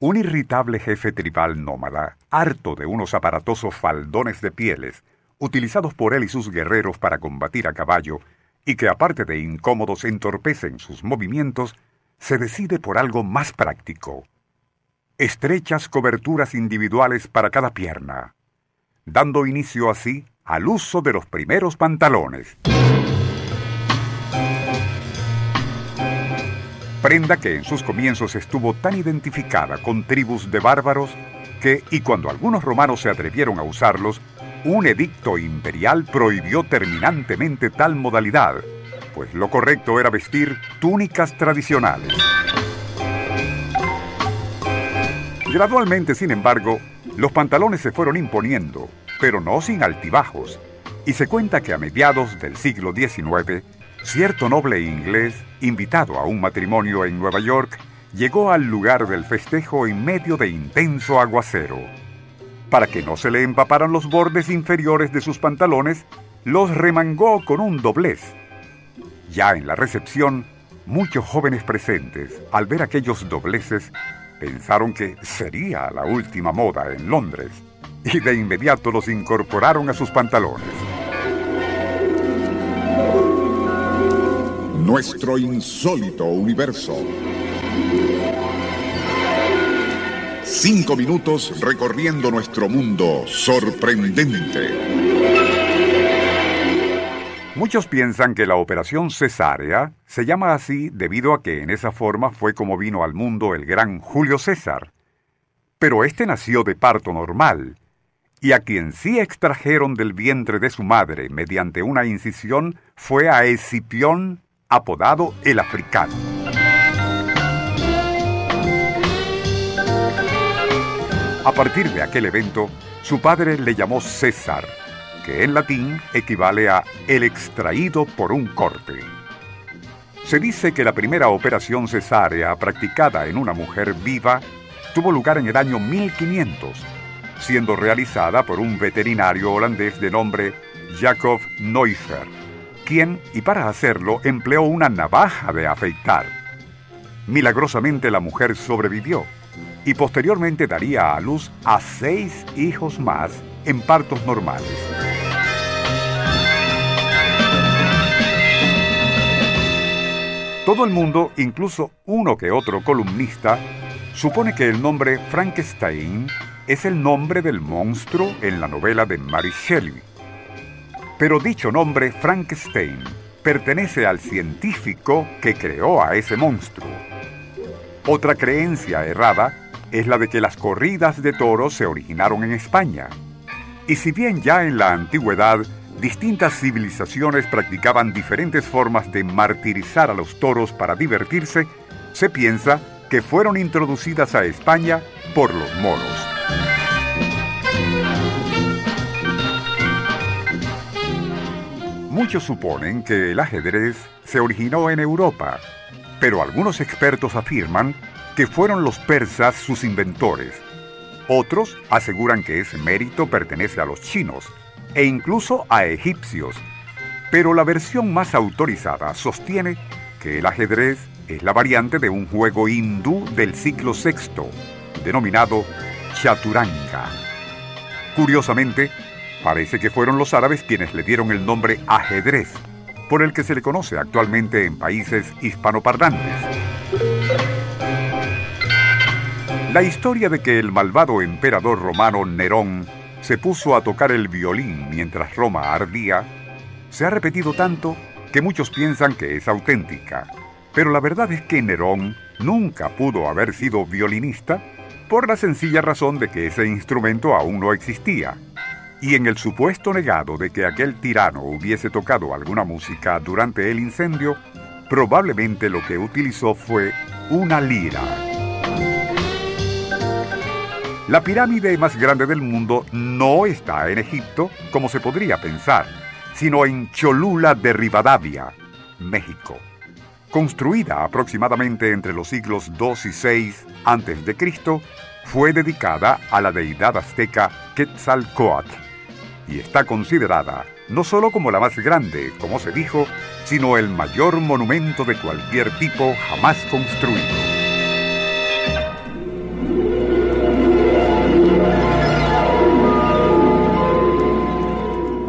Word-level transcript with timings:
Un 0.00 0.16
irritable 0.16 0.78
jefe 0.78 1.10
tribal 1.10 1.64
nómada, 1.64 2.16
harto 2.30 2.76
de 2.76 2.86
unos 2.86 3.14
aparatosos 3.14 3.74
faldones 3.74 4.40
de 4.40 4.52
pieles, 4.52 5.02
utilizados 5.38 5.92
por 5.92 6.14
él 6.14 6.22
y 6.22 6.28
sus 6.28 6.52
guerreros 6.52 6.98
para 6.98 7.18
combatir 7.18 7.66
a 7.66 7.72
caballo, 7.72 8.20
y 8.64 8.76
que 8.76 8.88
aparte 8.88 9.24
de 9.24 9.40
incómodos 9.40 10.04
entorpecen 10.04 10.78
sus 10.78 11.02
movimientos, 11.02 11.74
se 12.18 12.38
decide 12.38 12.78
por 12.78 12.96
algo 12.96 13.24
más 13.24 13.52
práctico. 13.52 14.24
Estrechas 15.16 15.88
coberturas 15.88 16.54
individuales 16.54 17.26
para 17.26 17.50
cada 17.50 17.70
pierna, 17.70 18.36
dando 19.04 19.46
inicio 19.46 19.90
así 19.90 20.26
al 20.44 20.68
uso 20.68 21.02
de 21.02 21.12
los 21.12 21.26
primeros 21.26 21.76
pantalones. 21.76 22.56
Prenda 27.08 27.38
que 27.38 27.54
en 27.54 27.64
sus 27.64 27.82
comienzos 27.82 28.34
estuvo 28.34 28.74
tan 28.74 28.94
identificada 28.94 29.78
con 29.78 30.04
tribus 30.04 30.50
de 30.50 30.60
bárbaros 30.60 31.08
que, 31.62 31.82
y 31.90 32.02
cuando 32.02 32.28
algunos 32.28 32.62
romanos 32.62 33.00
se 33.00 33.08
atrevieron 33.08 33.58
a 33.58 33.62
usarlos, 33.62 34.20
un 34.66 34.86
edicto 34.86 35.38
imperial 35.38 36.04
prohibió 36.04 36.64
terminantemente 36.64 37.70
tal 37.70 37.94
modalidad, 37.94 38.56
pues 39.14 39.32
lo 39.32 39.48
correcto 39.48 39.98
era 39.98 40.10
vestir 40.10 40.58
túnicas 40.80 41.34
tradicionales. 41.38 42.12
Gradualmente, 45.50 46.14
sin 46.14 46.30
embargo, 46.30 46.78
los 47.16 47.32
pantalones 47.32 47.80
se 47.80 47.90
fueron 47.90 48.18
imponiendo, 48.18 48.90
pero 49.18 49.40
no 49.40 49.62
sin 49.62 49.82
altibajos, 49.82 50.60
y 51.06 51.14
se 51.14 51.26
cuenta 51.26 51.62
que 51.62 51.72
a 51.72 51.78
mediados 51.78 52.38
del 52.38 52.58
siglo 52.58 52.92
XIX, 52.94 53.64
Cierto 54.02 54.48
noble 54.48 54.80
inglés, 54.80 55.34
invitado 55.60 56.18
a 56.18 56.24
un 56.24 56.40
matrimonio 56.40 57.04
en 57.04 57.18
Nueva 57.18 57.40
York, 57.40 57.78
llegó 58.14 58.52
al 58.52 58.64
lugar 58.64 59.06
del 59.06 59.24
festejo 59.24 59.86
en 59.86 60.04
medio 60.04 60.36
de 60.36 60.48
intenso 60.48 61.20
aguacero. 61.20 61.78
Para 62.70 62.86
que 62.86 63.02
no 63.02 63.16
se 63.16 63.30
le 63.30 63.42
empaparan 63.42 63.92
los 63.92 64.08
bordes 64.08 64.48
inferiores 64.48 65.12
de 65.12 65.20
sus 65.20 65.38
pantalones, 65.38 66.06
los 66.44 66.74
remangó 66.74 67.44
con 67.44 67.60
un 67.60 67.82
doblez. 67.82 68.20
Ya 69.30 69.52
en 69.52 69.66
la 69.66 69.74
recepción, 69.74 70.46
muchos 70.86 71.24
jóvenes 71.24 71.62
presentes, 71.64 72.40
al 72.52 72.66
ver 72.66 72.82
aquellos 72.82 73.28
dobleces, 73.28 73.92
pensaron 74.40 74.94
que 74.94 75.16
sería 75.22 75.90
la 75.90 76.04
última 76.04 76.52
moda 76.52 76.92
en 76.92 77.10
Londres 77.10 77.50
y 78.04 78.20
de 78.20 78.34
inmediato 78.34 78.90
los 78.90 79.08
incorporaron 79.08 79.90
a 79.90 79.94
sus 79.94 80.10
pantalones. 80.10 80.97
Nuestro 84.88 85.36
insólito 85.36 86.24
universo. 86.24 86.96
Cinco 90.44 90.96
minutos 90.96 91.60
recorriendo 91.60 92.30
nuestro 92.30 92.70
mundo 92.70 93.24
sorprendente. 93.26 94.70
Muchos 97.54 97.86
piensan 97.86 98.34
que 98.34 98.46
la 98.46 98.54
operación 98.54 99.10
cesárea 99.10 99.92
se 100.06 100.24
llama 100.24 100.54
así 100.54 100.88
debido 100.88 101.34
a 101.34 101.42
que 101.42 101.62
en 101.62 101.68
esa 101.68 101.92
forma 101.92 102.30
fue 102.30 102.54
como 102.54 102.78
vino 102.78 103.04
al 103.04 103.12
mundo 103.12 103.54
el 103.54 103.66
gran 103.66 104.00
Julio 104.00 104.38
César. 104.38 104.94
Pero 105.78 106.02
este 106.02 106.24
nació 106.24 106.62
de 106.64 106.76
parto 106.76 107.12
normal, 107.12 107.78
y 108.40 108.52
a 108.52 108.60
quien 108.60 108.94
sí 108.94 109.20
extrajeron 109.20 109.92
del 109.92 110.14
vientre 110.14 110.58
de 110.58 110.70
su 110.70 110.82
madre 110.82 111.28
mediante 111.28 111.82
una 111.82 112.06
incisión 112.06 112.80
fue 112.96 113.28
a 113.28 113.44
Escipión 113.44 114.40
apodado 114.68 115.34
el 115.44 115.58
africano. 115.58 116.12
A 121.44 121.52
partir 121.52 121.90
de 121.90 122.02
aquel 122.02 122.26
evento, 122.26 122.68
su 123.02 123.18
padre 123.20 123.58
le 123.58 123.74
llamó 123.74 124.02
César, 124.02 124.66
que 125.24 125.44
en 125.44 125.54
latín 125.54 125.98
equivale 126.12 126.68
a 126.68 126.84
el 127.06 127.22
extraído 127.22 128.04
por 128.04 128.30
un 128.30 128.46
corte. 128.48 129.00
Se 130.26 130.38
dice 130.38 130.72
que 130.74 130.84
la 130.84 130.92
primera 130.92 131.28
operación 131.28 131.88
cesárea 131.88 132.54
practicada 132.56 133.26
en 133.26 133.38
una 133.38 133.54
mujer 133.54 133.94
viva 133.94 134.40
tuvo 134.94 135.10
lugar 135.10 135.38
en 135.38 135.48
el 135.48 135.56
año 135.56 135.78
1500, 135.78 136.76
siendo 137.40 137.74
realizada 137.74 138.42
por 138.42 138.60
un 138.60 138.78
veterinario 138.78 139.50
holandés 139.50 139.98
de 139.98 140.10
nombre 140.10 140.52
Jacob 141.00 141.40
Neuffer 141.58 142.47
quien, 142.88 143.20
y 143.34 143.42
para 143.42 143.68
hacerlo, 143.68 144.22
empleó 144.24 144.62
una 144.62 144.88
navaja 144.88 145.52
de 145.52 145.66
afeitar. 145.66 146.24
Milagrosamente 147.26 148.10
la 148.10 148.18
mujer 148.18 148.56
sobrevivió 148.56 149.26
y 149.84 149.92
posteriormente 149.92 150.66
daría 150.66 151.14
a 151.14 151.20
luz 151.20 151.50
a 151.64 151.82
seis 151.82 152.46
hijos 152.56 152.98
más 152.98 153.42
en 153.66 153.82
partos 153.82 154.24
normales. 154.24 154.72
Todo 160.64 160.86
el 160.86 160.90
mundo, 160.90 161.30
incluso 161.36 161.90
uno 162.06 162.38
que 162.38 162.50
otro 162.50 162.82
columnista, 162.82 163.58
supone 164.14 164.54
que 164.54 164.66
el 164.66 164.80
nombre 164.80 165.18
Frankenstein 165.30 166.26
es 166.66 166.86
el 166.86 167.02
nombre 167.02 167.42
del 167.42 167.60
monstruo 167.60 168.34
en 168.40 168.62
la 168.62 168.68
novela 168.68 169.04
de 169.04 169.18
Mary 169.18 169.52
Shelley. 169.66 170.08
Pero 171.18 171.40
dicho 171.40 171.72
nombre, 171.72 172.12
Frankenstein, 172.12 173.02
pertenece 173.42 174.06
al 174.06 174.20
científico 174.20 175.26
que 175.42 175.54
creó 175.54 176.02
a 176.02 176.14
ese 176.14 176.36
monstruo. 176.36 176.88
Otra 178.06 178.36
creencia 178.36 179.04
errada 179.04 179.70
es 179.90 180.06
la 180.06 180.18
de 180.18 180.28
que 180.28 180.40
las 180.40 180.56
corridas 180.56 181.20
de 181.20 181.32
toros 181.32 181.74
se 181.74 181.86
originaron 181.86 182.44
en 182.44 182.52
España. 182.52 183.08
Y 183.86 183.96
si 183.96 184.12
bien 184.12 184.42
ya 184.42 184.64
en 184.64 184.78
la 184.78 184.92
antigüedad 184.92 185.60
distintas 186.00 186.54
civilizaciones 186.60 187.46
practicaban 187.46 188.12
diferentes 188.12 188.64
formas 188.64 189.10
de 189.10 189.24
martirizar 189.24 190.10
a 190.10 190.14
los 190.14 190.38
toros 190.38 190.72
para 190.72 190.94
divertirse, 190.94 191.66
se 192.12 192.30
piensa 192.30 192.80
que 193.10 193.22
fueron 193.22 193.56
introducidas 193.56 194.34
a 194.34 194.44
España 194.44 195.02
por 195.34 195.52
los 195.52 195.74
moros. 195.76 196.27
Muchos 202.18 202.42
suponen 202.42 203.04
que 203.04 203.30
el 203.30 203.38
ajedrez 203.38 203.96
se 204.24 204.40
originó 204.40 204.90
en 204.90 204.98
Europa, 204.98 205.60
pero 206.18 206.42
algunos 206.42 206.80
expertos 206.80 207.36
afirman 207.36 207.94
que 208.34 208.48
fueron 208.48 208.82
los 208.82 208.98
persas 208.98 209.54
sus 209.54 209.84
inventores. 209.84 210.52
Otros 211.28 211.76
aseguran 211.90 212.42
que 212.42 212.58
ese 212.58 212.76
mérito 212.76 213.28
pertenece 213.28 213.80
a 213.80 213.84
los 213.84 214.00
chinos 214.00 214.46
e 214.96 215.04
incluso 215.04 215.64
a 215.68 215.84
egipcios, 215.84 216.56
pero 217.30 217.54
la 217.54 217.62
versión 217.62 218.12
más 218.12 218.34
autorizada 218.34 219.14
sostiene 219.14 219.76
que 220.20 220.40
el 220.40 220.46
ajedrez 220.46 220.98
es 221.28 221.44
la 221.44 221.52
variante 221.52 222.00
de 222.00 222.10
un 222.10 222.26
juego 222.26 222.66
hindú 222.66 223.26
del 223.36 223.54
siglo 223.54 223.92
VI, 223.92 224.42
denominado 225.04 225.64
chaturanga. 226.20 227.06
Curiosamente, 228.16 228.90
Parece 229.42 229.78
que 229.78 229.90
fueron 229.90 230.18
los 230.18 230.34
árabes 230.34 230.62
quienes 230.62 230.94
le 230.94 231.02
dieron 231.02 231.30
el 231.30 231.46
nombre 231.46 231.80
ajedrez, 231.86 232.52
por 233.08 233.22
el 233.22 233.32
que 233.32 233.44
se 233.44 233.54
le 233.54 233.62
conoce 233.62 233.96
actualmente 233.96 234.64
en 234.64 234.78
países 234.78 235.32
hispanoparlantes. 235.40 236.34
La 239.72 239.82
historia 239.82 240.28
de 240.28 240.40
que 240.40 240.58
el 240.58 240.72
malvado 240.72 241.22
emperador 241.22 241.80
romano 241.80 242.24
Nerón 242.24 242.86
se 243.20 243.38
puso 243.38 243.76
a 243.76 243.82
tocar 243.82 244.10
el 244.10 244.28
violín 244.28 244.88
mientras 244.90 245.36
Roma 245.36 245.74
ardía 245.74 246.24
se 246.90 247.04
ha 247.04 247.10
repetido 247.10 247.52
tanto 247.52 247.96
que 248.32 248.42
muchos 248.42 248.70
piensan 248.70 249.14
que 249.14 249.36
es 249.36 249.46
auténtica. 249.46 250.26
Pero 250.74 250.90
la 250.90 251.00
verdad 251.00 251.30
es 251.32 251.42
que 251.42 251.62
Nerón 251.62 252.16
nunca 252.38 252.88
pudo 252.88 253.28
haber 253.28 253.54
sido 253.54 253.84
violinista 253.86 254.62
por 255.08 255.28
la 255.28 255.36
sencilla 255.36 255.80
razón 255.80 256.18
de 256.18 256.28
que 256.28 256.46
ese 256.46 256.66
instrumento 256.66 257.34
aún 257.34 257.60
no 257.60 257.72
existía 257.72 258.36
y 259.00 259.14
en 259.14 259.26
el 259.26 259.36
supuesto 259.36 259.92
negado 259.92 260.36
de 260.36 260.50
que 260.50 260.66
aquel 260.66 261.00
tirano 261.00 261.42
hubiese 261.42 261.90
tocado 261.90 262.34
alguna 262.34 262.64
música 262.64 263.20
durante 263.20 263.70
el 263.70 263.78
incendio, 263.78 264.36
probablemente 264.90 265.70
lo 265.70 265.84
que 265.86 265.98
utilizó 265.98 266.54
fue 266.54 266.92
una 267.30 267.60
lira. 267.60 268.02
La 271.08 271.22
pirámide 271.22 271.78
más 271.78 271.96
grande 271.96 272.26
del 272.26 272.42
mundo 272.42 272.84
no 272.92 273.46
está 273.46 273.88
en 273.90 273.98
Egipto, 273.98 274.50
como 274.70 274.88
se 274.88 275.00
podría 275.00 275.40
pensar, 275.40 275.86
sino 276.34 276.66
en 276.66 276.90
Cholula 276.90 277.54
de 277.54 277.72
Rivadavia, 277.72 278.52
México. 278.98 279.58
Construida 280.30 281.04
aproximadamente 281.04 281.92
entre 281.92 282.12
los 282.12 282.28
siglos 282.28 282.70
II 282.78 282.92
y 283.04 283.26
VI 283.26 283.54
a.C., 283.84 284.80
fue 285.24 285.52
dedicada 285.52 286.20
a 286.30 286.40
la 286.40 286.52
deidad 286.52 286.96
azteca 286.96 287.50
Quetzalcoatl 287.74 288.87
y 289.48 289.60
está 289.60 289.84
considerada 289.84 290.66
no 290.88 291.04
solo 291.04 291.30
como 291.30 291.50
la 291.50 291.60
más 291.60 291.76
grande, 291.76 292.32
como 292.38 292.58
se 292.58 292.72
dijo, 292.72 293.06
sino 293.44 293.76
el 293.76 293.88
mayor 293.88 294.40
monumento 294.40 295.04
de 295.04 295.14
cualquier 295.16 295.70
tipo 295.78 296.14
jamás 296.28 296.56
construido. 296.70 297.18